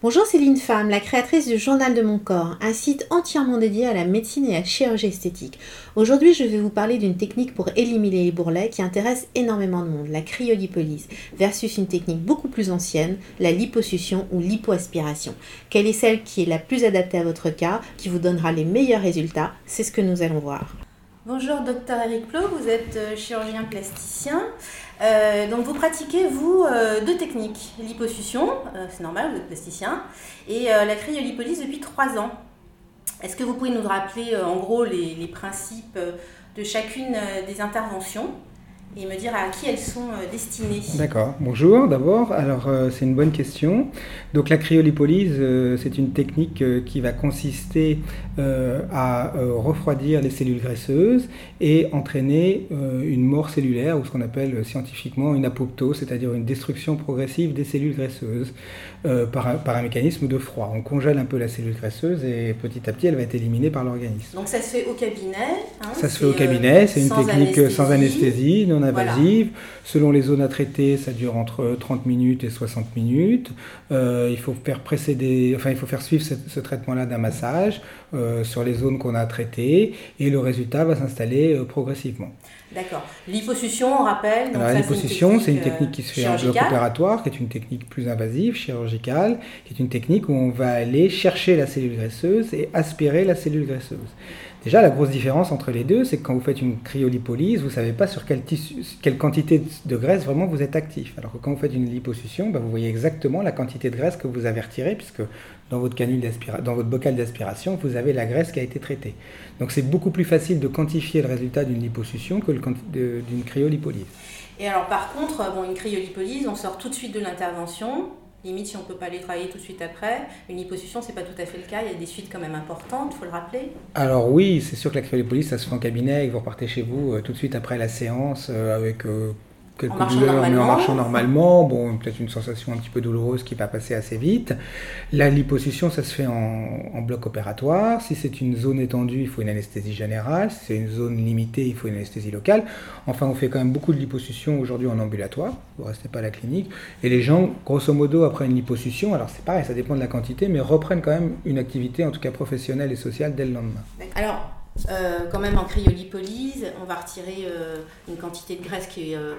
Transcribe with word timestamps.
Bonjour 0.00 0.24
Céline 0.26 0.58
Femme, 0.58 0.90
la 0.90 1.00
créatrice 1.00 1.48
du 1.48 1.58
Journal 1.58 1.92
de 1.92 2.02
mon 2.02 2.20
corps, 2.20 2.56
un 2.60 2.72
site 2.72 3.08
entièrement 3.10 3.58
dédié 3.58 3.84
à 3.84 3.94
la 3.94 4.04
médecine 4.04 4.46
et 4.46 4.54
à 4.54 4.60
la 4.60 4.64
chirurgie 4.64 5.08
esthétique. 5.08 5.58
Aujourd'hui, 5.96 6.34
je 6.34 6.44
vais 6.44 6.60
vous 6.60 6.70
parler 6.70 6.98
d'une 6.98 7.16
technique 7.16 7.52
pour 7.52 7.68
éliminer 7.74 8.22
les 8.22 8.30
bourrelets 8.30 8.68
qui 8.68 8.80
intéresse 8.80 9.26
énormément 9.34 9.82
de 9.82 9.88
monde, 9.88 10.06
la 10.06 10.20
cryolipolyse, 10.20 11.08
versus 11.36 11.78
une 11.78 11.88
technique 11.88 12.22
beaucoup 12.22 12.46
plus 12.46 12.70
ancienne, 12.70 13.16
la 13.40 13.50
liposuction 13.50 14.28
ou 14.30 14.38
lipoaspiration. 14.38 15.34
Quelle 15.68 15.88
est 15.88 15.92
celle 15.92 16.22
qui 16.22 16.42
est 16.42 16.48
la 16.48 16.60
plus 16.60 16.84
adaptée 16.84 17.18
à 17.18 17.24
votre 17.24 17.50
cas, 17.50 17.80
qui 17.96 18.08
vous 18.08 18.20
donnera 18.20 18.52
les 18.52 18.64
meilleurs 18.64 19.02
résultats? 19.02 19.50
C'est 19.66 19.82
ce 19.82 19.90
que 19.90 20.00
nous 20.00 20.22
allons 20.22 20.38
voir. 20.38 20.76
Bonjour 21.28 21.60
docteur 21.60 21.98
Eric 22.06 22.26
Plot, 22.28 22.48
vous 22.58 22.70
êtes 22.70 22.96
euh, 22.96 23.14
chirurgien 23.14 23.64
plasticien. 23.64 24.40
Euh, 25.02 25.46
donc 25.50 25.66
vous 25.66 25.74
pratiquez, 25.74 26.26
vous, 26.26 26.64
euh, 26.64 27.04
deux 27.04 27.18
techniques. 27.18 27.74
Liposuction, 27.78 28.48
c'est 28.88 29.02
normal, 29.02 29.32
vous 29.32 29.36
êtes 29.36 29.46
plasticien, 29.46 30.04
et 30.48 30.68
la 30.68 30.96
cryolipolyse 30.96 31.60
depuis 31.60 31.80
trois 31.80 32.16
ans. 32.16 32.30
Est-ce 33.22 33.36
que 33.36 33.44
vous 33.44 33.52
pouvez 33.52 33.68
nous 33.68 33.86
rappeler 33.86 34.38
en 34.38 34.56
gros 34.56 34.84
les 34.84 35.28
principes 35.30 35.98
de 36.56 36.64
chacune 36.64 37.14
des 37.46 37.60
interventions? 37.60 38.30
Et 38.96 39.06
me 39.06 39.16
dire 39.16 39.32
à 39.34 39.48
qui 39.50 39.68
elles 39.68 39.78
sont 39.78 40.08
euh, 40.08 40.30
destinées. 40.30 40.80
D'accord. 40.96 41.34
Bonjour 41.40 41.88
d'abord. 41.88 42.32
Alors 42.32 42.66
euh, 42.68 42.90
c'est 42.90 43.04
une 43.04 43.14
bonne 43.14 43.30
question. 43.30 43.88
Donc 44.34 44.48
la 44.48 44.56
cryolipolyse, 44.56 45.36
euh, 45.38 45.76
c'est 45.76 45.98
une 45.98 46.10
technique 46.10 46.64
qui 46.84 47.00
va 47.00 47.12
consister 47.12 47.98
à 48.92 49.32
refroidir 49.34 50.20
les 50.20 50.30
cellules 50.30 50.60
graisseuses 50.60 51.28
et 51.60 51.88
entraîner 51.90 52.68
une 52.70 53.24
mort 53.24 53.50
cellulaire 53.50 53.98
ou 53.98 54.04
ce 54.04 54.12
qu'on 54.12 54.20
appelle 54.20 54.64
scientifiquement 54.64 55.34
une 55.34 55.44
apoptose, 55.44 55.98
c'est-à-dire 55.98 56.32
une 56.34 56.44
destruction 56.44 56.94
progressive 56.94 57.52
des 57.52 57.64
cellules 57.64 57.96
graisseuses 57.96 58.54
par 59.32 59.48
un, 59.48 59.54
par, 59.54 59.76
un, 59.76 59.82
mécanisme 59.82 60.28
de 60.28 60.38
froid. 60.38 60.72
On 60.72 60.82
congèle 60.82 61.18
un 61.18 61.24
peu 61.24 61.36
la 61.36 61.48
cellule 61.48 61.74
graisseuse 61.74 62.24
et 62.24 62.54
petit 62.54 62.88
à 62.88 62.92
petit 62.92 63.08
elle 63.08 63.16
va 63.16 63.22
être 63.22 63.34
éliminée 63.34 63.70
par 63.70 63.82
l'organisme. 63.82 64.36
Donc 64.36 64.46
ça 64.46 64.62
se 64.62 64.76
fait 64.76 64.86
au 64.88 64.94
cabinet. 64.94 65.34
Hein, 65.82 65.88
ça 65.94 66.08
se 66.08 66.18
fait 66.18 66.26
au 66.26 66.34
cabinet. 66.34 66.86
C'est 66.86 67.00
une 67.00 67.08
technique 67.08 67.72
sans 67.72 67.90
anesthésie, 67.90 68.66
non 68.68 68.77
invasive. 68.82 69.48
Selon 69.84 70.10
les 70.10 70.22
zones 70.22 70.42
à 70.42 70.48
traiter, 70.48 70.96
ça 70.96 71.12
dure 71.12 71.36
entre 71.36 71.76
30 71.78 72.06
minutes 72.06 72.44
et 72.44 72.50
60 72.50 72.96
minutes. 72.96 73.50
Euh, 73.90 74.28
il 74.30 74.38
faut 74.38 74.54
faire 74.64 74.80
précéder, 74.80 75.54
enfin 75.56 75.70
il 75.70 75.76
faut 75.76 75.86
faire 75.86 76.02
suivre 76.02 76.24
ce, 76.24 76.60
traitement-là 76.60 77.06
d'un 77.06 77.18
massage 77.18 77.80
euh, 78.14 78.44
sur 78.44 78.64
les 78.64 78.74
zones 78.74 78.98
qu'on 78.98 79.14
a 79.14 79.24
traitées 79.26 79.94
et 80.18 80.30
le 80.30 80.38
résultat 80.38 80.84
va 80.84 80.96
s'installer 80.96 81.54
euh, 81.54 81.64
progressivement. 81.64 82.30
D'accord. 82.74 83.02
L'hyposuction, 83.26 84.02
on 84.02 84.04
rappelle. 84.04 84.50
L'hyposuction, 84.52 85.40
c'est 85.40 85.52
une 85.52 85.62
technique 85.62 85.90
qui 85.90 86.02
se 86.02 86.12
fait 86.12 86.28
en 86.28 86.36
bloc 86.36 86.54
opératoire, 86.54 87.22
qui 87.22 87.30
est 87.30 87.40
une 87.40 87.48
technique 87.48 87.88
plus 87.88 88.08
invasive, 88.08 88.56
chirurgicale, 88.56 89.38
qui 89.64 89.72
est 89.72 89.78
une 89.78 89.88
technique 89.88 90.28
où 90.28 90.34
on 90.34 90.50
va 90.50 90.72
aller 90.72 91.08
chercher 91.08 91.56
la 91.56 91.66
cellule 91.66 91.96
graisseuse 91.96 92.52
et 92.52 92.68
aspirer 92.74 93.24
la 93.24 93.34
cellule 93.34 93.66
graisseuse. 93.66 93.98
Déjà, 94.64 94.82
la 94.82 94.90
grosse 94.90 95.10
différence 95.10 95.52
entre 95.52 95.70
les 95.70 95.84
deux, 95.84 96.04
c'est 96.04 96.18
que 96.18 96.22
quand 96.22 96.34
vous 96.34 96.40
faites 96.40 96.60
une 96.60 96.80
cryolipolyse, 96.80 97.60
vous 97.60 97.68
ne 97.68 97.72
savez 97.72 97.92
pas 97.92 98.08
sur 98.08 98.26
quelle, 98.26 98.42
quelle, 99.02 99.16
quantité 99.16 99.62
de 99.86 99.96
graisse 99.96 100.24
vraiment 100.24 100.46
vous 100.46 100.62
êtes 100.62 100.74
actif. 100.74 101.14
Alors 101.16 101.32
que 101.32 101.38
quand 101.38 101.52
vous 101.52 101.60
faites 101.60 101.74
une 101.74 101.88
liposuction, 101.88 102.50
bah, 102.50 102.58
vous 102.58 102.68
voyez 102.68 102.88
exactement 102.88 103.40
la 103.40 103.52
quantité 103.52 103.88
de 103.88 103.96
graisse 103.96 104.16
que 104.16 104.26
vous 104.26 104.46
avez 104.46 104.60
retirée, 104.60 104.96
puisque 104.96 105.22
dans 105.70 105.78
votre, 105.78 105.94
canule 105.94 106.20
dans 106.64 106.74
votre 106.74 106.88
bocal 106.88 107.14
d'aspiration, 107.14 107.78
vous 107.80 107.94
avez 107.94 108.12
la 108.12 108.26
graisse 108.26 108.50
qui 108.50 108.58
a 108.58 108.62
été 108.62 108.80
traitée. 108.80 109.14
Donc 109.60 109.70
c'est 109.70 109.88
beaucoup 109.88 110.10
plus 110.10 110.24
facile 110.24 110.58
de 110.58 110.68
quantifier 110.68 111.22
le 111.22 111.28
résultat 111.28 111.64
d'une 111.64 111.80
liposuction 111.80 112.40
que 112.40 112.50
d'une 112.50 113.44
cryolipolyse. 113.44 114.06
Et 114.58 114.66
alors 114.66 114.86
par 114.86 115.12
contre, 115.12 115.54
bon, 115.54 115.64
une 115.64 115.74
cryolipolyse, 115.74 116.48
on 116.48 116.56
sort 116.56 116.78
tout 116.78 116.88
de 116.88 116.94
suite 116.94 117.14
de 117.14 117.20
l'intervention, 117.20 118.08
Limite, 118.48 118.66
si 118.66 118.76
on 118.76 118.80
ne 118.80 118.84
peut 118.86 118.94
pas 118.94 119.06
aller 119.06 119.20
travailler 119.20 119.48
tout 119.48 119.58
de 119.58 119.62
suite 119.62 119.82
après, 119.82 120.22
une 120.48 120.56
liposuction, 120.56 121.02
c'est 121.02 121.14
pas 121.14 121.22
tout 121.22 121.38
à 121.40 121.44
fait 121.44 121.58
le 121.58 121.64
cas. 121.64 121.82
Il 121.84 121.92
y 121.92 121.94
a 121.94 121.98
des 121.98 122.06
suites 122.06 122.30
quand 122.32 122.40
même 122.40 122.54
importantes, 122.54 123.12
il 123.14 123.18
faut 123.18 123.26
le 123.26 123.30
rappeler. 123.30 123.72
Alors 123.94 124.32
oui, 124.32 124.62
c'est 124.62 124.76
sûr 124.76 124.90
que 124.90 124.96
la 124.96 125.02
cryolipolyse, 125.02 125.50
ça 125.50 125.58
se 125.58 125.68
fait 125.68 125.74
en 125.74 125.78
cabinet 125.78 126.24
et 126.24 126.30
vous 126.30 126.38
repartez 126.38 126.66
chez 126.66 126.80
vous 126.82 127.12
euh, 127.12 127.20
tout 127.20 127.32
de 127.32 127.36
suite 127.36 127.54
après 127.54 127.76
la 127.76 127.88
séance 127.88 128.48
euh, 128.50 128.74
avec 128.74 129.04
euh, 129.04 129.32
quelques 129.78 130.00
en 130.00 130.06
douleurs, 130.06 130.42
mais 130.42 130.58
en 130.58 130.66
marchant 130.66 130.94
normalement. 130.94 131.64
Bon, 131.64 131.96
peut-être 131.96 132.20
une 132.20 132.28
sensation 132.28 132.72
un 132.72 132.76
petit 132.76 132.90
peu 132.90 133.00
douloureuse 133.00 133.42
qui 133.42 133.54
va 133.54 133.68
passer 133.68 133.94
assez 133.94 134.16
vite. 134.16 134.54
La 135.12 135.30
liposuction, 135.30 135.90
ça 135.90 136.02
se 136.02 136.14
fait 136.14 136.26
en, 136.26 137.00
bloc 137.02 137.26
opératoire. 137.26 138.02
Si 138.02 138.14
c'est 138.14 138.40
une 138.40 138.56
zone 138.56 138.80
étendue, 138.80 139.22
il 139.22 139.28
faut 139.28 139.40
une 139.40 139.48
anesthésie 139.48 139.94
générale. 139.94 140.50
Si 140.50 140.58
c'est 140.66 140.76
une 140.76 140.88
zone 140.88 141.16
limitée, 141.16 141.66
il 141.66 141.74
faut 141.74 141.88
une 141.88 141.94
anesthésie 141.94 142.30
locale. 142.30 142.64
Enfin, 143.06 143.26
on 143.26 143.34
fait 143.34 143.48
quand 143.48 143.58
même 143.58 143.72
beaucoup 143.72 143.92
de 143.92 143.98
liposuction 143.98 144.60
aujourd'hui 144.60 144.88
en 144.88 144.98
ambulatoire. 144.98 145.54
Vous 145.78 145.84
ne 145.84 145.88
restez 145.88 146.08
pas 146.08 146.18
à 146.18 146.22
la 146.22 146.30
clinique. 146.30 146.68
Et 147.02 147.08
les 147.08 147.22
gens, 147.22 147.50
grosso 147.64 147.92
modo, 147.94 148.24
après 148.24 148.46
une 148.46 148.54
liposuction, 148.54 149.14
alors 149.14 149.30
c'est 149.30 149.44
pareil, 149.44 149.64
ça 149.64 149.74
dépend 149.74 149.94
de 149.94 150.00
la 150.00 150.08
quantité, 150.08 150.48
mais 150.48 150.60
reprennent 150.60 151.00
quand 151.00 151.12
même 151.12 151.36
une 151.44 151.58
activité, 151.58 152.04
en 152.04 152.10
tout 152.10 152.20
cas 152.20 152.30
professionnelle 152.30 152.92
et 152.92 152.96
sociale, 152.96 153.34
dès 153.34 153.44
le 153.44 153.52
lendemain. 153.52 153.82
Alors, 154.14 154.50
euh, 154.90 155.26
quand 155.30 155.40
même 155.40 155.58
en 155.58 155.64
cryolipolyse, 155.64 156.66
on 156.80 156.84
va 156.84 156.96
retirer 156.96 157.46
euh, 157.46 157.82
une 158.08 158.16
quantité 158.16 158.56
de 158.56 158.62
graisse 158.62 158.86
qui 158.86 159.12
est 159.12 159.16
euh, 159.16 159.34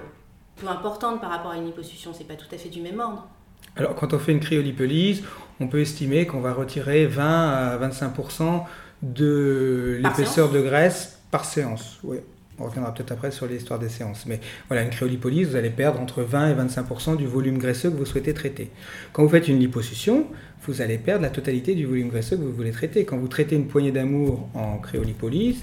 peu 0.60 0.68
importante 0.68 1.20
par 1.20 1.30
rapport 1.30 1.52
à 1.52 1.56
une 1.56 1.66
liposuction, 1.66 2.12
c'est 2.12 2.26
pas 2.26 2.34
tout 2.34 2.52
à 2.52 2.58
fait 2.58 2.68
du 2.68 2.80
même 2.80 3.00
ordre. 3.00 3.26
Alors 3.76 3.94
quand 3.94 4.12
on 4.14 4.18
fait 4.18 4.32
une 4.32 4.40
cryolipolyse, 4.40 5.22
on 5.60 5.68
peut 5.68 5.80
estimer 5.80 6.26
qu'on 6.26 6.40
va 6.40 6.52
retirer 6.52 7.06
20 7.06 7.50
à 7.50 7.78
25% 7.78 8.62
de 9.02 10.00
l'épaisseur 10.02 10.50
de 10.50 10.60
graisse 10.60 11.20
par 11.30 11.44
séance. 11.44 11.98
Oui. 12.02 12.18
On 12.58 12.64
reviendra 12.64 12.92
peut-être 12.92 13.12
après 13.12 13.30
sur 13.30 13.46
l'histoire 13.46 13.78
des 13.78 13.88
séances. 13.88 14.26
Mais 14.26 14.38
voilà, 14.68 14.82
une 14.82 14.90
cryolipolyse, 14.90 15.48
vous 15.48 15.56
allez 15.56 15.70
perdre 15.70 15.98
entre 15.98 16.22
20 16.22 16.50
et 16.50 16.54
25% 16.54 17.16
du 17.16 17.26
volume 17.26 17.56
graisseux 17.56 17.90
que 17.90 17.96
vous 17.96 18.04
souhaitez 18.04 18.34
traiter. 18.34 18.70
Quand 19.14 19.22
vous 19.22 19.30
faites 19.30 19.48
une 19.48 19.58
liposuction, 19.58 20.26
vous 20.66 20.82
allez 20.82 20.98
perdre 20.98 21.22
la 21.22 21.30
totalité 21.30 21.74
du 21.74 21.86
volume 21.86 22.08
graisseux 22.08 22.36
que 22.36 22.42
vous 22.42 22.52
voulez 22.52 22.70
traiter. 22.70 23.04
Quand 23.04 23.16
vous 23.16 23.28
traitez 23.28 23.56
une 23.56 23.66
poignée 23.66 23.92
d'amour 23.92 24.48
en 24.54 24.78
cryolipolyse, 24.78 25.62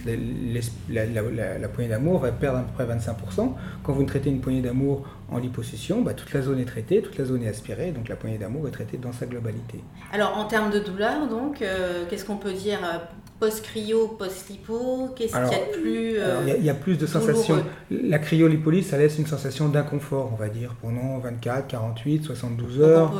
la, 0.89 1.67
poignée 1.67 1.89
d'amour 1.89 2.19
va 2.19 2.31
perdre 2.31 2.59
à 2.59 2.61
peu 2.61 2.83
près 2.83 2.95
25% 2.95 3.53
Quand 3.83 3.93
vous 3.93 4.03
traitez 4.03 4.29
une 4.29 4.41
poignée 4.41 4.61
d'amour 4.61 5.05
en 5.29 5.37
liposuction, 5.37 6.01
bah, 6.01 6.13
toute 6.13 6.33
la 6.33 6.41
zone 6.41 6.59
est 6.59 6.65
traitée, 6.65 7.01
toute 7.01 7.17
la 7.17 7.25
zone 7.25 7.43
est 7.43 7.49
aspirée, 7.49 7.91
donc 7.91 8.07
la 8.07 8.15
poignée 8.15 8.37
d'amour 8.37 8.67
est 8.67 8.71
traitée 8.71 8.97
dans 8.97 9.11
sa 9.11 9.25
globalité. 9.25 9.81
Alors 10.11 10.37
en 10.37 10.45
termes 10.45 10.71
de 10.71 10.79
douleur, 10.79 11.27
donc, 11.27 11.61
euh, 11.61 12.05
qu'est-ce 12.09 12.25
qu'on 12.25 12.37
peut 12.37 12.53
dire 12.53 12.79
euh, 12.83 12.97
post-cryo, 13.39 14.07
post-lipo 14.17 15.09
Qu'est-ce 15.15 15.33
qu'il 15.33 15.41
y 15.41 15.45
a 15.45 15.77
de 15.77 15.81
plus 15.81 16.15
euh, 16.17 16.55
Il 16.57 16.65
y, 16.65 16.69
a 16.69 16.73
plus 16.73 16.97
de 16.97 17.05
sensations. 17.05 17.63
La 17.91 18.19
cryolipolyse, 18.19 18.87
ça 18.87 18.97
laisse 18.97 19.19
une 19.19 19.27
sensation 19.27 19.67
d'inconfort, 19.67 20.31
on 20.33 20.37
va 20.37 20.47
dire, 20.47 20.75
pendant 20.81 21.19
24, 21.19 21.67
48, 21.67 22.23
72 22.23 22.79
heures. 22.79 23.13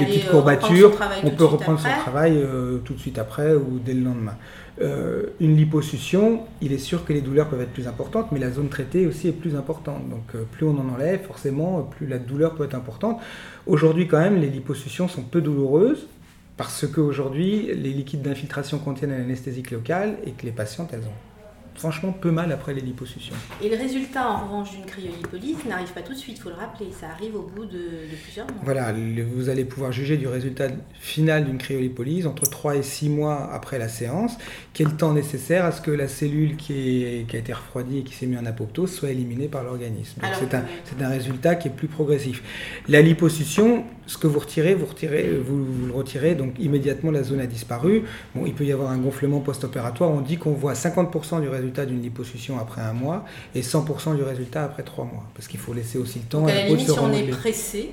des 0.00 0.06
petites 0.06 0.28
courbatures. 0.28 0.92
On 1.22 1.30
peut 1.30 1.44
reprendre 1.44 1.78
son 1.78 1.88
travail 1.88 2.36
euh, 2.36 2.78
tout 2.78 2.94
de 2.94 2.98
suite 2.98 3.18
après 3.18 3.54
ou 3.54 3.78
dès 3.84 3.94
le 3.94 4.02
lendemain. 4.02 4.36
Euh, 4.80 5.26
une 5.40 5.56
liposuction, 5.56 6.42
il 6.60 6.72
est 6.72 6.78
sûr 6.78 7.04
que 7.04 7.12
les 7.12 7.20
douleurs 7.20 7.48
peuvent 7.48 7.60
être 7.60 7.72
plus 7.72 7.86
importantes, 7.86 8.32
mais 8.32 8.40
la 8.40 8.50
zone 8.50 8.68
traitée 8.68 9.06
aussi 9.06 9.28
est 9.28 9.32
plus 9.32 9.54
importante. 9.54 10.08
Donc 10.08 10.34
plus 10.52 10.66
on 10.66 10.78
en 10.78 10.88
enlève, 10.88 11.22
forcément, 11.22 11.82
plus 11.82 12.06
la 12.06 12.18
douleur 12.18 12.54
peut 12.54 12.64
être 12.64 12.74
importante. 12.74 13.20
Aujourd'hui, 13.66 14.08
quand 14.08 14.18
même, 14.18 14.40
les 14.40 14.50
liposuctions 14.50 15.08
sont 15.08 15.22
peu 15.22 15.40
douloureuses 15.40 16.08
parce 16.56 16.86
qu'aujourd'hui, 16.86 17.70
les 17.74 17.90
liquides 17.90 18.22
d'infiltration 18.22 18.78
contiennent 18.78 19.12
un 19.12 19.22
anesthésique 19.22 19.70
local 19.70 20.16
et 20.24 20.32
que 20.32 20.44
les 20.44 20.52
patientes, 20.52 20.90
elles 20.92 21.00
ont 21.00 21.33
franchement 21.76 22.12
peu 22.12 22.30
mal 22.30 22.52
après 22.52 22.74
les 22.74 22.80
liposuctions. 22.80 23.34
Et 23.62 23.68
le 23.68 23.76
résultat, 23.76 24.28
en 24.28 24.44
revanche, 24.44 24.70
d'une 24.72 24.86
cryolipolyse 24.86 25.56
n'arrive 25.68 25.92
pas 25.92 26.02
tout 26.02 26.12
de 26.12 26.18
suite, 26.18 26.38
il 26.38 26.40
faut 26.40 26.48
le 26.48 26.54
rappeler, 26.54 26.86
ça 26.98 27.08
arrive 27.08 27.34
au 27.34 27.42
bout 27.42 27.64
de, 27.64 27.80
plusieurs 28.22 28.46
mois. 28.46 28.56
Voilà, 28.62 28.92
vous 29.34 29.48
allez 29.48 29.64
pouvoir 29.64 29.92
juger 29.92 30.16
du 30.16 30.28
résultat 30.28 30.68
final 30.94 31.44
d'une 31.44 31.58
cryolipolyse 31.58 32.26
entre 32.26 32.48
3 32.48 32.76
et 32.76 32.82
6 32.82 33.08
mois 33.08 33.50
après 33.52 33.78
la 33.78 33.88
séance, 33.88 34.38
quel 34.72 34.94
temps 34.94 35.12
nécessaire 35.12 35.64
à 35.64 35.72
ce 35.72 35.80
que 35.80 35.90
la 35.90 36.08
cellule 36.08 36.56
qui, 36.56 37.24
qui 37.28 37.36
a 37.36 37.38
été 37.38 37.52
refroidie 37.52 37.98
et 37.98 38.02
qui 38.02 38.14
s'est 38.14 38.26
mise 38.26 38.38
en 38.38 38.46
apoptose 38.46 38.92
soit 38.92 39.10
éliminée 39.10 39.48
par 39.48 39.64
l'organisme. 39.64 40.20
C'est 40.38 40.54
un, 40.54 40.64
un, 41.00 41.08
résultat 41.08 41.54
qui 41.56 41.68
est 41.68 41.72
plus 41.72 41.88
progressif. 41.88 42.42
La 42.88 43.02
liposuction, 43.02 43.84
ce 44.06 44.18
que 44.18 44.26
vous 44.26 44.38
retirez, 44.38 44.74
vous, 44.74 44.86
retirez, 44.86 45.30
vous, 45.44 45.64
vous, 45.64 45.86
le 45.86 45.92
retirez, 45.92 46.34
donc 46.34 46.54
immédiatement 46.58 47.10
la 47.10 47.22
zone 47.22 47.40
a 47.40 47.46
disparu. 47.46 48.04
Bon, 48.34 48.46
il 48.46 48.54
peut 48.54 48.64
y 48.64 48.72
avoir 48.72 48.90
un 48.90 48.98
gonflement 48.98 49.40
post-opératoire, 49.40 50.10
on 50.10 50.20
dit 50.20 50.36
qu'on 50.36 50.52
voit 50.52 50.74
50% 50.74 51.40
du 51.40 51.48
résultat 51.48 51.63
résultat 51.64 51.86
d'une 51.86 52.02
liposuction 52.02 52.58
après 52.58 52.82
un 52.82 52.92
mois 52.92 53.24
et 53.54 53.62
100% 53.62 54.16
du 54.16 54.22
résultat 54.22 54.64
après 54.64 54.82
trois 54.82 55.04
mois. 55.04 55.24
Parce 55.34 55.48
qu'il 55.48 55.60
faut 55.60 55.72
laisser 55.72 55.98
aussi 55.98 56.18
le 56.20 56.24
temps 56.26 56.40
Donc 56.40 56.50
à 56.50 56.54
la 56.54 56.66
limite, 56.66 56.88
si 56.88 56.98
on 56.98 57.12
est 57.12 57.28
pressé, 57.28 57.92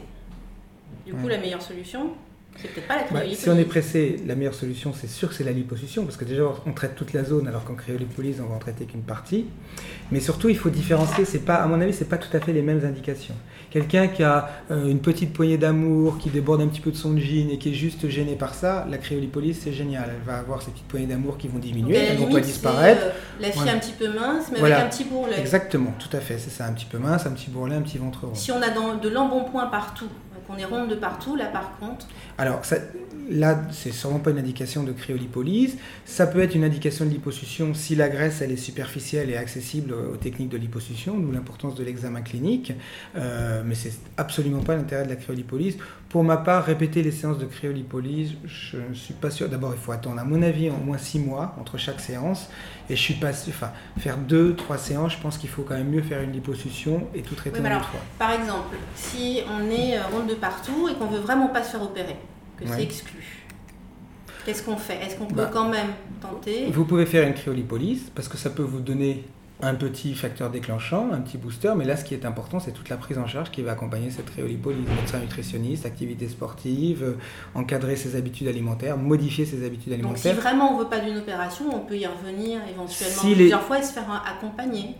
du 1.05 1.13
coup, 1.13 1.27
la 1.27 1.37
meilleure 1.37 1.61
solution, 1.61 2.11
pas 2.87 2.95
la 2.95 3.03
bah, 3.11 3.25
Si 3.33 3.49
on 3.49 3.57
est 3.57 3.65
pressé, 3.65 4.17
la 4.25 4.35
meilleure 4.35 4.53
solution, 4.53 4.93
c'est 4.93 5.09
sûr 5.09 5.29
que 5.29 5.35
c'est 5.35 5.43
la 5.43 5.51
liposuction, 5.51 6.03
parce 6.03 6.17
que 6.17 6.25
déjà, 6.25 6.43
on 6.65 6.73
traite 6.73 6.95
toute 6.95 7.13
la 7.13 7.23
zone, 7.23 7.47
alors 7.47 7.63
qu'en 7.63 7.75
cryolipolyse, 7.75 8.41
on 8.41 8.49
va 8.49 8.55
en 8.55 8.59
traiter 8.59 8.85
qu'une 8.85 9.03
partie. 9.03 9.45
Mais 10.11 10.19
surtout, 10.19 10.49
il 10.49 10.57
faut 10.57 10.69
différencier, 10.69 11.25
c'est 11.25 11.45
pas, 11.45 11.55
à 11.55 11.67
mon 11.67 11.79
avis, 11.81 11.93
c'est 11.93 12.09
pas 12.09 12.17
tout 12.17 12.35
à 12.35 12.39
fait 12.39 12.53
les 12.53 12.61
mêmes 12.61 12.83
indications. 12.85 13.35
Quelqu'un 13.69 14.09
qui 14.09 14.21
a 14.21 14.49
euh, 14.69 14.87
une 14.87 14.99
petite 14.99 15.31
poignée 15.31 15.57
d'amour, 15.57 16.17
qui 16.17 16.29
déborde 16.29 16.61
un 16.61 16.67
petit 16.67 16.81
peu 16.81 16.91
de 16.91 16.97
son 16.97 17.17
jean 17.17 17.49
et 17.49 17.57
qui 17.57 17.69
est 17.69 17.73
juste 17.73 18.09
gêné 18.09 18.35
par 18.35 18.53
ça, 18.53 18.85
la 18.89 18.97
cryolipolyse, 18.97 19.61
c'est 19.63 19.71
génial. 19.71 20.09
Elle 20.09 20.25
va 20.25 20.39
avoir 20.39 20.61
ces 20.61 20.71
petites 20.71 20.87
poignées 20.87 21.07
d'amour 21.07 21.37
qui 21.37 21.47
vont 21.47 21.59
diminuer, 21.59 21.95
elles 21.95 22.17
vont 22.17 22.29
pas 22.29 22.41
disparaître. 22.41 23.01
Euh, 23.05 23.11
la 23.39 23.51
fille 23.51 23.69
un 23.69 23.79
petit 23.79 23.93
peu 23.93 24.09
mince, 24.09 24.47
mais 24.51 24.59
avec 24.59 24.73
un 24.73 24.89
petit 24.89 25.05
bourrelet. 25.05 25.39
Exactement, 25.39 25.93
tout 25.97 26.15
à 26.15 26.19
fait. 26.19 26.37
C'est 26.37 26.49
ça, 26.49 26.65
un 26.65 26.73
petit 26.73 26.85
peu 26.85 26.97
mince, 26.97 27.25
un 27.25 27.31
petit 27.31 27.49
bourrelet, 27.49 27.75
un 27.75 27.81
petit 27.81 27.97
ventre 27.97 28.25
rond. 28.25 28.35
Si 28.35 28.51
on 28.51 28.61
a 28.61 28.69
dans, 28.69 28.95
de 28.95 29.07
l'embonpoint 29.07 29.67
partout, 29.67 30.09
Donc 30.47 30.57
on 30.57 30.59
est 30.59 30.65
ronde 30.65 30.89
de 30.89 30.95
partout, 30.95 31.35
là 31.35 31.45
par 31.45 31.77
contre. 31.77 32.07
Alors 32.37 32.61
là, 33.29 33.61
c'est 33.71 33.91
sûrement 33.91 34.19
pas 34.19 34.31
une 34.31 34.39
indication 34.39 34.83
de 34.83 34.91
cryolipolyse. 34.91 35.77
Ça 36.05 36.27
peut 36.27 36.41
être 36.41 36.55
une 36.55 36.63
indication 36.63 37.05
de 37.05 37.09
liposuction 37.09 37.73
si 37.73 37.95
la 37.95 38.09
graisse 38.09 38.41
elle 38.41 38.51
est 38.51 38.57
superficielle 38.57 39.29
et 39.29 39.37
accessible 39.37 39.93
aux 39.93 40.17
techniques 40.17 40.49
de 40.49 40.57
liposuction, 40.57 41.17
d'où 41.17 41.31
l'importance 41.31 41.75
de 41.75 41.83
l'examen 41.83 42.21
clinique. 42.21 42.73
Euh, 43.15 43.63
mais 43.65 43.75
c'est 43.75 43.93
absolument 44.17 44.61
pas 44.61 44.75
l'intérêt 44.75 45.05
de 45.05 45.09
la 45.09 45.15
cryolipolyse. 45.15 45.77
Pour 46.11 46.25
ma 46.25 46.35
part, 46.35 46.65
répéter 46.65 47.03
les 47.03 47.11
séances 47.11 47.37
de 47.37 47.45
cryolipolyse, 47.45 48.33
je 48.43 48.75
ne 48.75 48.93
suis 48.93 49.13
pas 49.13 49.31
sûr. 49.31 49.47
D'abord, 49.47 49.71
il 49.73 49.79
faut 49.79 49.93
attendre, 49.93 50.19
à 50.19 50.25
mon 50.25 50.41
avis, 50.41 50.69
au 50.69 50.75
moins 50.75 50.97
six 50.97 51.19
mois 51.19 51.55
entre 51.57 51.77
chaque 51.77 52.01
séance. 52.01 52.49
Et 52.89 52.97
je 52.97 53.01
suis 53.01 53.13
pas 53.13 53.29
Enfin, 53.29 53.71
faire 53.97 54.17
deux, 54.17 54.53
trois 54.55 54.77
séances, 54.77 55.13
je 55.13 55.19
pense 55.19 55.37
qu'il 55.37 55.49
faut 55.49 55.61
quand 55.61 55.75
même 55.75 55.89
mieux 55.89 56.01
faire 56.01 56.21
une 56.21 56.33
liposuction 56.33 57.07
et 57.15 57.21
tout 57.21 57.33
traiter 57.35 57.61
en 57.61 57.63
une 57.63 57.79
fois. 57.79 58.01
Par 58.19 58.31
exemple, 58.33 58.75
si 58.93 59.41
on 59.49 59.71
est 59.71 59.97
euh, 59.97 60.01
ronde 60.11 60.27
de 60.27 60.35
partout 60.35 60.89
et 60.89 60.95
qu'on 60.95 61.07
veut 61.07 61.19
vraiment 61.19 61.47
pas 61.47 61.63
se 61.63 61.71
faire 61.71 61.81
opérer, 61.81 62.17
que 62.57 62.67
c'est 62.67 62.83
exclu. 62.83 63.45
Qu'est-ce 64.45 64.63
qu'on 64.63 64.75
fait? 64.75 64.95
Est-ce 65.05 65.15
qu'on 65.15 65.27
peut 65.27 65.35
bah, 65.35 65.49
quand 65.53 65.69
même 65.69 65.91
tenter? 66.19 66.65
Vous 66.71 66.83
pouvez 66.83 67.05
faire 67.05 67.25
une 67.25 67.35
cryolipolyse 67.35 68.11
parce 68.13 68.27
que 68.27 68.35
ça 68.35 68.49
peut 68.49 68.63
vous 68.63 68.81
donner 68.81 69.23
un 69.61 69.75
petit 69.75 70.13
facteur 70.15 70.49
déclenchant, 70.49 71.09
un 71.11 71.21
petit 71.21 71.37
booster, 71.37 71.73
mais 71.75 71.85
là 71.85 71.95
ce 71.95 72.03
qui 72.03 72.13
est 72.13 72.25
important 72.25 72.59
c'est 72.59 72.71
toute 72.71 72.89
la 72.89 72.97
prise 72.97 73.17
en 73.17 73.27
charge 73.27 73.51
qui 73.51 73.61
va 73.61 73.71
accompagner 73.71 74.09
cette 74.09 74.31
cryolipolyse. 74.31 74.87
Médecin 74.99 75.19
nutritionniste, 75.19 75.85
activité 75.85 76.27
sportive, 76.27 77.03
euh, 77.03 77.17
encadrer 77.55 77.95
ses 77.95 78.15
habitudes 78.15 78.47
alimentaires, 78.47 78.97
modifier 78.97 79.45
ses 79.45 79.65
habitudes 79.65 79.93
alimentaires. 79.93 80.33
Donc 80.33 80.41
si 80.41 80.41
vraiment 80.41 80.73
on 80.73 80.77
ne 80.77 80.83
veut 80.83 80.89
pas 80.89 80.99
d'une 80.99 81.17
opération, 81.17 81.65
on 81.73 81.79
peut 81.79 81.97
y 81.97 82.05
revenir 82.05 82.59
éventuellement 82.69 83.21
plusieurs 83.21 83.61
fois 83.61 83.79
et 83.79 83.83
se 83.83 83.93
faire 83.93 84.23
accompagner. 84.27 84.95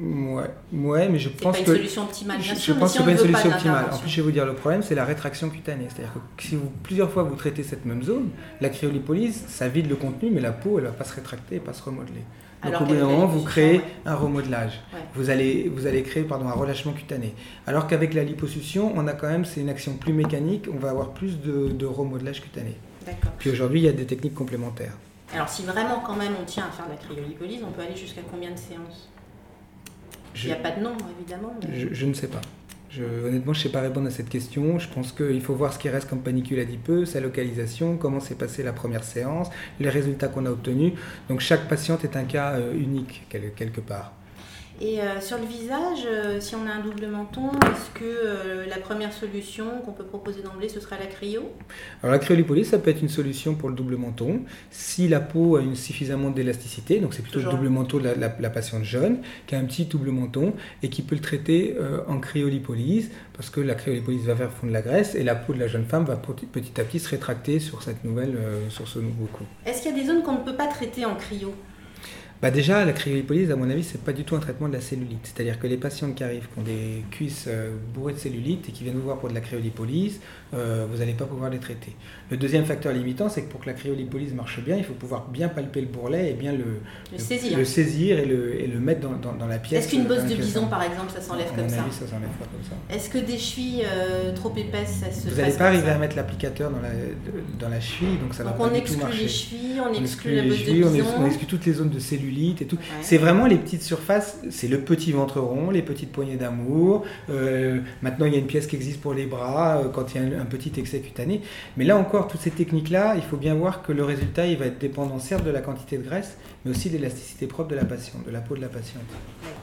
Ouais, 0.00 0.50
ouais, 0.72 1.08
mais 1.10 1.18
je 1.18 1.28
pense 1.28 1.58
que. 1.58 1.58
C'est 1.58 1.64
pas 1.64 1.70
une 1.72 1.76
solution 1.76 2.02
optimale, 2.04 2.38
bien 2.38 2.54
je, 2.54 2.58
sûr. 2.58 2.74
Je 2.74 2.80
pense 2.80 2.92
que 2.92 2.98
c'est 2.98 3.04
pas 3.04 3.10
une 3.10 3.18
solution 3.18 3.50
optimale. 3.50 3.86
En 3.92 3.98
plus, 3.98 4.08
je 4.08 4.16
vais 4.16 4.22
vous 4.22 4.30
dire, 4.30 4.46
le 4.46 4.54
problème, 4.54 4.82
c'est 4.82 4.94
la 4.94 5.04
rétraction 5.04 5.50
cutanée. 5.50 5.88
C'est-à-dire 5.90 6.14
que 6.36 6.42
si 6.42 6.56
vous, 6.56 6.70
plusieurs 6.82 7.10
fois 7.10 7.22
vous 7.22 7.34
traitez 7.34 7.62
cette 7.62 7.84
même 7.84 8.02
zone, 8.02 8.30
la 8.62 8.70
cryolipolyse, 8.70 9.44
ça 9.48 9.68
vide 9.68 9.90
le 9.90 9.96
contenu, 9.96 10.30
mais 10.30 10.40
la 10.40 10.52
peau, 10.52 10.78
elle 10.78 10.86
va 10.86 10.92
pas 10.92 11.04
se 11.04 11.14
rétracter 11.14 11.56
et 11.56 11.60
pas 11.60 11.74
se 11.74 11.82
remodeler. 11.82 12.22
Donc 12.62 12.80
au 12.80 12.84
bout 12.84 12.94
d'un 12.94 13.06
moment, 13.06 13.26
vous 13.26 13.42
créez 13.42 13.80
un 14.04 14.14
remodelage. 14.14 14.80
Vous, 15.14 15.30
allez, 15.30 15.70
vous 15.74 15.86
allez 15.86 16.02
créer 16.02 16.24
pardon, 16.24 16.46
un 16.46 16.52
relâchement 16.52 16.92
cutané. 16.92 17.34
Alors 17.66 17.86
qu'avec 17.86 18.14
la 18.14 18.22
liposuction, 18.22 18.92
on 18.94 19.06
a 19.06 19.12
quand 19.12 19.28
même, 19.28 19.44
c'est 19.44 19.60
une 19.60 19.70
action 19.70 19.94
plus 19.94 20.12
mécanique, 20.12 20.66
on 20.72 20.78
va 20.78 20.90
avoir 20.90 21.10
plus 21.10 21.40
de, 21.40 21.68
de 21.68 21.86
remodelage 21.86 22.42
cutané. 22.42 22.76
Puis 23.38 23.50
aujourd'hui, 23.50 23.80
il 23.80 23.84
y 23.84 23.88
a 23.88 23.92
des 23.92 24.06
techniques 24.06 24.34
complémentaires. 24.34 24.92
Alors 25.32 25.48
si 25.48 25.62
vraiment 25.62 26.00
quand 26.04 26.16
même 26.16 26.32
on 26.40 26.44
tient 26.44 26.66
à 26.66 26.70
faire 26.70 26.86
de 26.86 26.90
la 26.90 26.96
cryolipolyse, 26.96 27.60
on 27.66 27.70
peut 27.70 27.82
aller 27.82 27.96
jusqu'à 27.96 28.22
combien 28.30 28.50
de 28.50 28.58
séances? 28.58 29.08
Il 30.36 30.46
n'y 30.46 30.52
a 30.52 30.56
pas 30.56 30.70
de 30.70 30.80
nombre, 30.80 31.06
évidemment. 31.18 31.54
Je, 31.72 32.06
ne 32.06 32.14
sais 32.14 32.28
pas. 32.28 32.40
Honnêtement, 32.98 33.52
je 33.52 33.60
ne 33.60 33.62
sais 33.62 33.68
pas 33.68 33.80
répondre 33.80 34.08
à 34.08 34.10
cette 34.10 34.28
question. 34.28 34.78
Je 34.78 34.88
pense 34.88 35.12
qu'il 35.12 35.40
faut 35.40 35.54
voir 35.54 35.72
ce 35.72 35.78
qui 35.78 35.88
reste 35.88 36.08
comme 36.08 36.22
panicule 36.22 36.58
adipeux, 36.58 37.04
sa 37.04 37.20
localisation, 37.20 37.96
comment 37.96 38.20
s'est 38.20 38.34
passée 38.34 38.62
la 38.62 38.72
première 38.72 39.04
séance, 39.04 39.48
les 39.78 39.88
résultats 39.88 40.28
qu'on 40.28 40.46
a 40.46 40.50
obtenus. 40.50 40.92
Donc 41.28 41.40
chaque 41.40 41.68
patiente 41.68 42.04
est 42.04 42.16
un 42.16 42.24
cas 42.24 42.54
euh, 42.54 42.74
unique 42.74 43.26
quelque 43.28 43.80
part. 43.80 44.12
Et 44.82 45.02
euh, 45.02 45.20
sur 45.20 45.36
le 45.36 45.44
visage, 45.44 46.06
euh, 46.06 46.40
si 46.40 46.54
on 46.54 46.66
a 46.66 46.70
un 46.70 46.80
double 46.80 47.06
menton, 47.06 47.50
est-ce 47.70 47.90
que 47.92 48.04
euh, 48.04 48.66
la 48.66 48.78
première 48.78 49.12
solution 49.12 49.66
qu'on 49.84 49.92
peut 49.92 50.04
proposer 50.04 50.40
d'emblée, 50.40 50.70
ce 50.70 50.80
sera 50.80 50.96
la 50.96 51.04
cryo? 51.04 51.42
Alors 52.02 52.12
la 52.14 52.18
cryolipolyse, 52.18 52.70
ça 52.70 52.78
peut 52.78 52.90
être 52.90 53.02
une 53.02 53.10
solution 53.10 53.54
pour 53.54 53.68
le 53.68 53.74
double 53.74 53.96
menton. 53.96 54.40
Si 54.70 55.06
la 55.06 55.20
peau 55.20 55.56
a 55.56 55.60
une 55.60 55.76
suffisamment 55.76 56.30
d'élasticité, 56.30 56.98
donc 56.98 57.12
c'est 57.12 57.20
plutôt 57.20 57.40
le 57.40 57.50
double 57.50 57.68
menton 57.68 57.98
de 57.98 58.08
la, 58.18 58.50
patiente 58.50 58.84
jeune, 58.84 59.18
qui 59.46 59.54
a 59.54 59.58
un 59.58 59.64
petit 59.64 59.84
double 59.84 60.12
menton 60.12 60.54
et 60.82 60.88
qui 60.88 61.02
peut 61.02 61.14
le 61.14 61.20
traiter 61.20 61.76
en 62.08 62.18
cryolipolyse, 62.18 63.10
parce 63.34 63.50
que 63.50 63.60
la 63.60 63.74
cryolipolyse 63.74 64.24
va 64.24 64.34
faire 64.34 64.50
fondre 64.50 64.72
la 64.72 64.80
graisse 64.80 65.14
et 65.14 65.22
la 65.22 65.34
peau 65.34 65.52
de 65.52 65.58
la 65.58 65.66
jeune 65.66 65.84
femme 65.84 66.04
va 66.04 66.16
petit 66.16 66.80
à 66.80 66.84
petit 66.84 67.00
se 67.00 67.10
rétracter 67.10 67.60
sur, 67.60 67.82
cette 67.82 68.02
nouvelle, 68.02 68.38
sur 68.70 68.88
ce 68.88 68.98
nouveau 68.98 69.26
coup. 69.26 69.44
Est-ce 69.66 69.82
qu'il 69.82 69.90
y 69.90 69.94
a 69.94 70.00
des 70.00 70.06
zones 70.06 70.22
qu'on 70.22 70.38
ne 70.38 70.44
peut 70.44 70.56
pas 70.56 70.68
traiter 70.68 71.04
en 71.04 71.16
cryo? 71.16 71.54
Bah 72.42 72.50
déjà, 72.50 72.86
la 72.86 72.92
cryolipolyse, 72.92 73.50
à 73.50 73.56
mon 73.56 73.68
avis, 73.68 73.84
c'est 73.84 74.00
pas 74.02 74.14
du 74.14 74.24
tout 74.24 74.34
un 74.34 74.38
traitement 74.38 74.66
de 74.68 74.72
la 74.72 74.80
cellulite. 74.80 75.20
C'est-à-dire 75.24 75.58
que 75.58 75.66
les 75.66 75.76
patients 75.76 76.10
qui 76.12 76.24
arrivent, 76.24 76.48
qui 76.52 76.58
ont 76.58 76.62
des 76.62 77.04
cuisses 77.10 77.44
euh, 77.48 77.76
bourrées 77.92 78.14
de 78.14 78.18
cellulite 78.18 78.66
et 78.68 78.72
qui 78.72 78.82
viennent 78.82 78.96
vous 78.96 79.02
voir 79.02 79.18
pour 79.18 79.28
de 79.28 79.34
la 79.34 79.42
cryolipolyse, 79.42 80.20
euh, 80.54 80.86
vous 80.90 80.98
n'allez 80.98 81.12
pas 81.12 81.26
pouvoir 81.26 81.50
les 81.50 81.58
traiter. 81.58 81.94
Le 82.30 82.38
deuxième 82.38 82.64
facteur 82.64 82.94
limitant, 82.94 83.28
c'est 83.28 83.42
que 83.42 83.50
pour 83.50 83.60
que 83.60 83.66
la 83.66 83.74
cryolipolyse 83.74 84.32
marche 84.32 84.60
bien, 84.60 84.76
il 84.76 84.84
faut 84.84 84.94
pouvoir 84.94 85.28
bien 85.28 85.48
palper 85.48 85.82
le 85.82 85.88
bourrelet 85.88 86.30
et 86.30 86.32
bien 86.32 86.52
le, 86.52 86.80
le, 87.12 87.18
saisir. 87.18 87.58
le 87.58 87.64
saisir. 87.66 88.18
et 88.18 88.24
le, 88.24 88.58
et 88.58 88.66
le 88.66 88.80
mettre 88.80 89.00
dans, 89.00 89.32
dans, 89.32 89.46
la 89.46 89.58
pièce. 89.58 89.84
Est-ce 89.84 89.90
qu'une 89.90 90.06
bosse 90.06 90.24
de 90.24 90.34
bison, 90.34 90.66
par 90.66 90.82
exemple, 90.82 91.12
ça 91.12 91.20
s'enlève 91.20 91.48
comme 91.54 91.68
ça 91.68 91.82
avis, 91.82 91.92
ça 91.92 92.06
s'enlève 92.06 92.30
pas 92.38 92.46
comme 92.46 92.64
ça. 92.64 92.94
Est-ce 92.94 93.10
que 93.10 93.18
des 93.18 93.36
chevilles 93.36 93.84
euh, 93.84 94.32
trop 94.34 94.52
épaisses, 94.56 95.00
ça 95.00 95.12
se 95.12 95.28
Vous 95.28 95.36
n'allez 95.36 95.52
pas 95.52 95.66
arriver 95.66 95.90
à 95.90 95.98
mettre 95.98 96.16
l'applicateur 96.16 96.70
dans 96.70 96.80
la, 96.80 96.88
dans 97.58 97.68
la 97.68 97.80
cheville, 97.80 98.16
donc 98.16 98.32
ça 98.32 98.44
va 98.44 98.52
pas 98.52 98.70
du 98.70 98.82
tout 98.82 98.96
marcher. 98.96 99.18
on 99.18 99.22
exclut 99.22 99.22
les 99.22 99.28
chevilles, 99.28 99.80
on, 99.80 100.02
exclut 100.02 100.36
la 100.36 100.42
bosse 100.44 100.64
de 100.64 100.72
bison. 100.72 101.04
On, 101.18 101.26
exclut 101.26 101.46
toutes 101.46 101.66
les 101.66 101.74
zones 101.74 101.90
de 101.90 101.98
cellulite 102.30 102.62
et 102.62 102.66
tout. 102.66 102.78
C'est 103.02 103.18
vraiment 103.18 103.46
les 103.46 103.56
petites 103.56 103.82
surfaces, 103.82 104.40
c'est 104.50 104.68
le 104.68 104.80
petit 104.80 105.12
ventre 105.12 105.40
rond, 105.40 105.70
les 105.70 105.82
petites 105.82 106.12
poignées 106.12 106.36
d'amour. 106.36 107.04
Euh, 107.28 107.80
maintenant, 108.02 108.26
il 108.26 108.32
y 108.32 108.36
a 108.36 108.38
une 108.38 108.46
pièce 108.46 108.66
qui 108.66 108.76
existe 108.76 109.00
pour 109.00 109.14
les 109.14 109.26
bras 109.26 109.78
euh, 109.78 109.88
quand 109.88 110.14
il 110.14 110.22
y 110.22 110.34
a 110.34 110.40
un, 110.40 110.44
petit 110.44 110.72
excès 110.78 111.00
cutané. 111.00 111.42
Mais 111.76 111.84
là 111.84 111.96
encore, 111.96 112.28
toutes 112.28 112.40
ces 112.40 112.50
techniques-là, 112.50 113.14
il 113.16 113.22
faut 113.22 113.36
bien 113.36 113.54
voir 113.54 113.82
que 113.82 113.92
le 113.92 114.04
résultat, 114.04 114.46
il 114.46 114.56
va 114.56 114.66
être 114.66 114.78
dépendant 114.78 115.18
certes 115.18 115.44
de 115.44 115.50
la 115.50 115.60
quantité 115.60 115.98
de 115.98 116.02
graisse, 116.02 116.38
mais 116.64 116.70
aussi 116.70 116.90
de 116.90 116.96
l'élasticité 116.96 117.46
propre 117.46 117.70
de 117.70 117.76
la 117.76 117.84
patiente, 117.84 118.24
de 118.24 118.30
la 118.30 118.40
peau 118.40 118.56
de 118.56 118.60
la 118.60 118.68
patiente. 118.68 119.02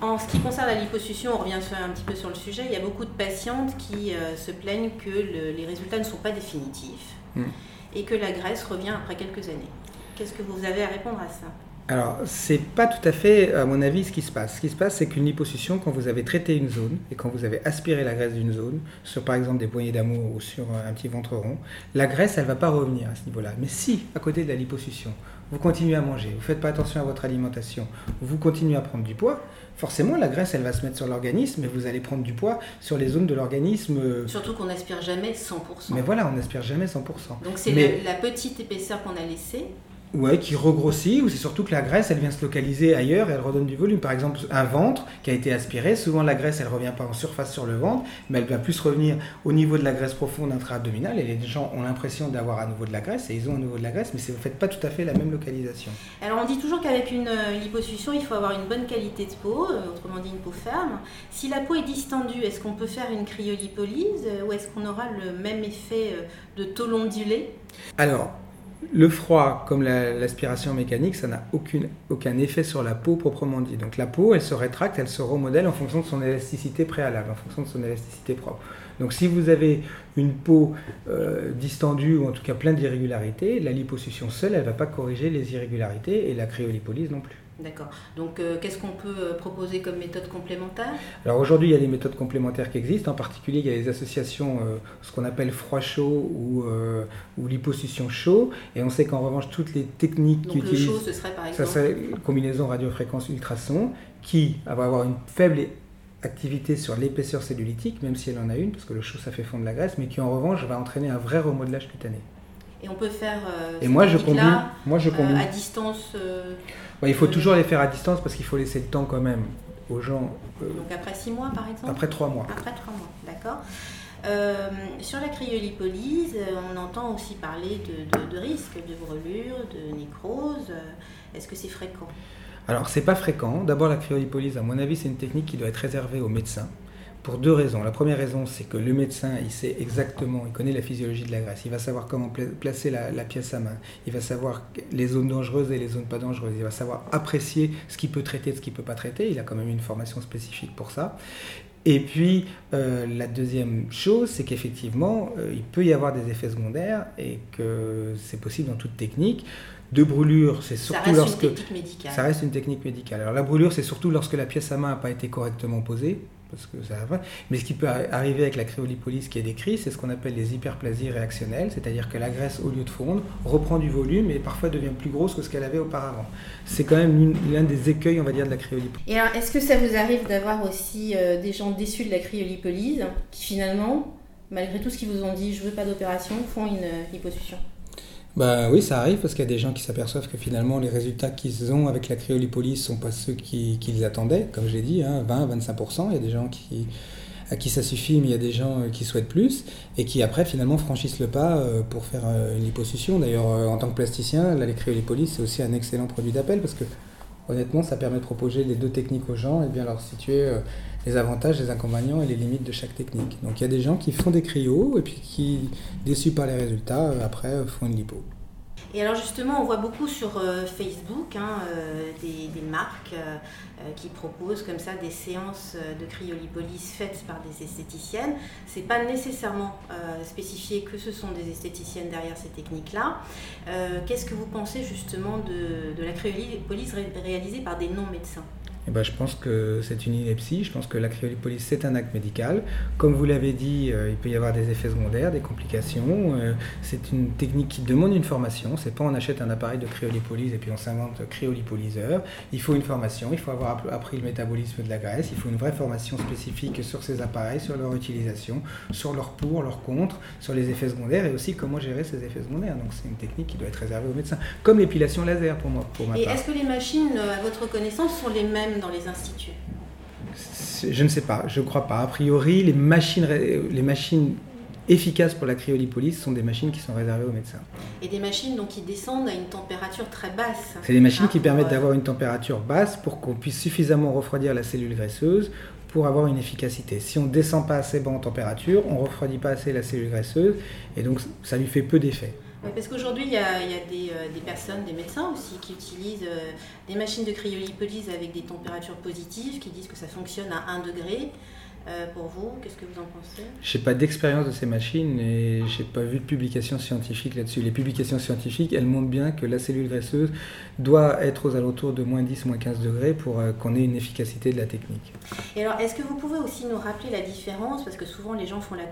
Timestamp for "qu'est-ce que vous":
10.15-10.65, 234.05-234.47, 302.61-302.99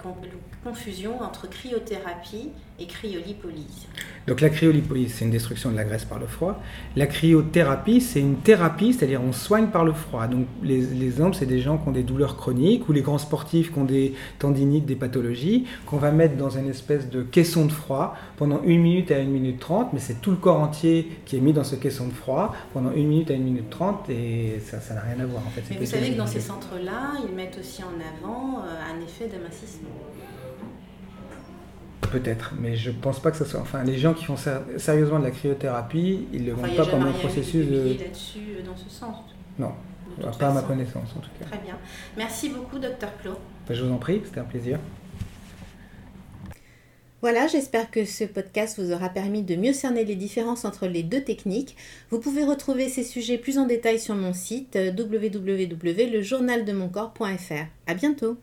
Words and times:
confusion 0.64 1.22
entre 1.22 1.50
cryothérapie 1.50 2.50
et 2.80 2.88
cryolipolyse. 2.88 3.88
Donc 4.28 4.42
la 4.42 4.50
cryolipolyse, 4.50 5.16
c'est 5.16 5.26
une 5.26 5.32
destruction 5.32 5.72
de 5.72 5.76
la 5.76 5.84
graisse 5.84 6.06
par 6.06 6.20
le 6.20 6.28
froid. 6.28 6.62
La 6.96 7.08
cryothérapie, 7.08 8.02
c'est 8.02 8.20
une 8.20 8.38
thérapie, 8.38 8.94
c'est-à-dire 8.94 9.22
on 9.22 9.32
soigne 9.32 9.68
par 9.68 9.86
le 9.86 9.94
froid. 9.94 10.28
Donc 10.28 10.48
les, 10.64 10.82
les 10.82 11.06
exemples, 11.06 11.36
c'est 11.38 11.46
des 11.46 11.60
gens 11.60 11.78
qui 11.78 11.88
ont 11.88 11.92
des 11.92 12.04
douleurs 12.04 12.36
chroniques 12.36 12.75
ou 12.88 12.94
les 12.94 13.02
grands 13.02 13.18
sportifs 13.18 13.72
qui 13.72 13.80
ont 13.80 13.86
des 13.86 14.14
tendinites, 14.40 14.86
des 14.86 14.96
pathologies, 14.96 15.66
qu'on 15.86 15.98
va 15.98 16.12
mettre 16.12 16.36
dans 16.36 16.50
une 16.50 16.70
espèce 16.70 17.10
de 17.10 17.24
caisson 17.24 17.66
de 17.66 17.72
froid 17.72 18.16
pendant 18.38 18.62
une 18.64 18.82
minute 18.82 19.12
à 19.12 19.20
une 19.20 19.32
minute 19.32 19.60
trente, 19.60 19.94
mais 19.94 20.00
c'est 20.00 20.22
tout 20.22 20.32
le 20.32 20.38
corps 20.38 20.60
entier 20.60 21.10
qui 21.26 21.38
est 21.38 21.42
mis 21.42 21.54
dans 21.54 21.64
ce 21.64 21.76
caisson 21.76 22.08
de 22.08 22.14
froid 22.14 22.56
pendant 22.74 22.92
une 22.92 23.08
minute 23.08 23.32
à 23.32 23.34
une 23.34 23.44
minute 23.44 23.70
trente 23.70 24.10
et 24.10 24.60
ça 24.64 24.94
n'a 24.94 25.02
rien 25.02 25.20
à 25.20 25.26
voir 25.26 25.44
en 25.46 25.50
fait. 25.50 25.62
Mais 25.70 25.78
vous 25.78 25.86
savez 25.86 26.12
que 26.12 26.18
dans 26.18 26.28
ces 26.28 26.40
centres-là, 26.40 27.14
ils 27.28 27.36
mettent 27.36 27.58
aussi 27.60 27.84
en 27.84 27.88
avant 27.88 28.60
euh, 28.60 28.94
un 28.94 29.02
effet 29.04 29.28
d'amincissement. 29.28 29.90
Peut-être, 32.12 32.54
mais 32.60 32.76
je 32.76 32.92
pense 32.92 33.20
pas 33.20 33.32
que 33.32 33.38
ce 33.38 33.46
soit. 33.46 33.60
Enfin, 33.60 33.84
les 33.84 33.98
gens 33.98 34.14
qui 34.14 34.26
font 34.26 34.38
sérieusement 34.78 35.20
de 35.20 35.26
la 35.26 35.32
cryothérapie, 35.32 36.28
ils 36.32 36.44
ne 36.44 36.48
le 36.48 36.54
vont 36.54 36.76
pas 36.76 36.86
comme 36.86 37.02
un 37.02 37.12
processus 37.12 37.66
de. 37.68 37.98
là-dessus 38.00 38.40
euh, 38.60 38.66
dans 38.66 38.78
ce 38.78 38.90
sens 38.90 39.18
Non, 39.58 39.72
pas 40.40 40.50
à 40.50 40.54
ma 40.54 40.62
connaissance 40.62 41.10
en 41.16 41.20
tout 41.20 41.30
cas. 41.40 41.46
Très 41.46 41.60
bien. 41.60 41.78
Merci 42.18 42.50
beaucoup, 42.50 42.80
docteur 42.80 43.12
Plot. 43.14 43.38
Ben, 43.68 43.74
je 43.74 43.84
vous 43.84 43.92
en 43.92 43.98
prie, 43.98 44.22
c'était 44.26 44.40
un 44.40 44.46
plaisir. 44.46 44.80
Voilà, 47.22 47.48
j'espère 47.48 47.90
que 47.90 48.06
ce 48.06 48.24
podcast 48.24 48.80
vous 48.80 48.92
aura 48.92 49.10
permis 49.10 49.42
de 49.42 49.56
mieux 49.56 49.74
cerner 49.74 50.06
les 50.06 50.16
différences 50.16 50.64
entre 50.64 50.86
les 50.86 51.02
deux 51.02 51.24
techniques. 51.24 51.76
Vous 52.12 52.20
pouvez 52.20 52.44
retrouver 52.44 52.88
ces 52.88 53.04
sujets 53.04 53.40
plus 53.40 53.58
en 53.58 53.66
détail 53.66 54.00
sur 54.00 54.14
mon 54.14 54.32
site 54.32 54.76
euh, 54.76 54.92
www.lejournaldemoncorps.fr. 54.92 57.66
À 57.88 57.94
bientôt! 57.96 58.38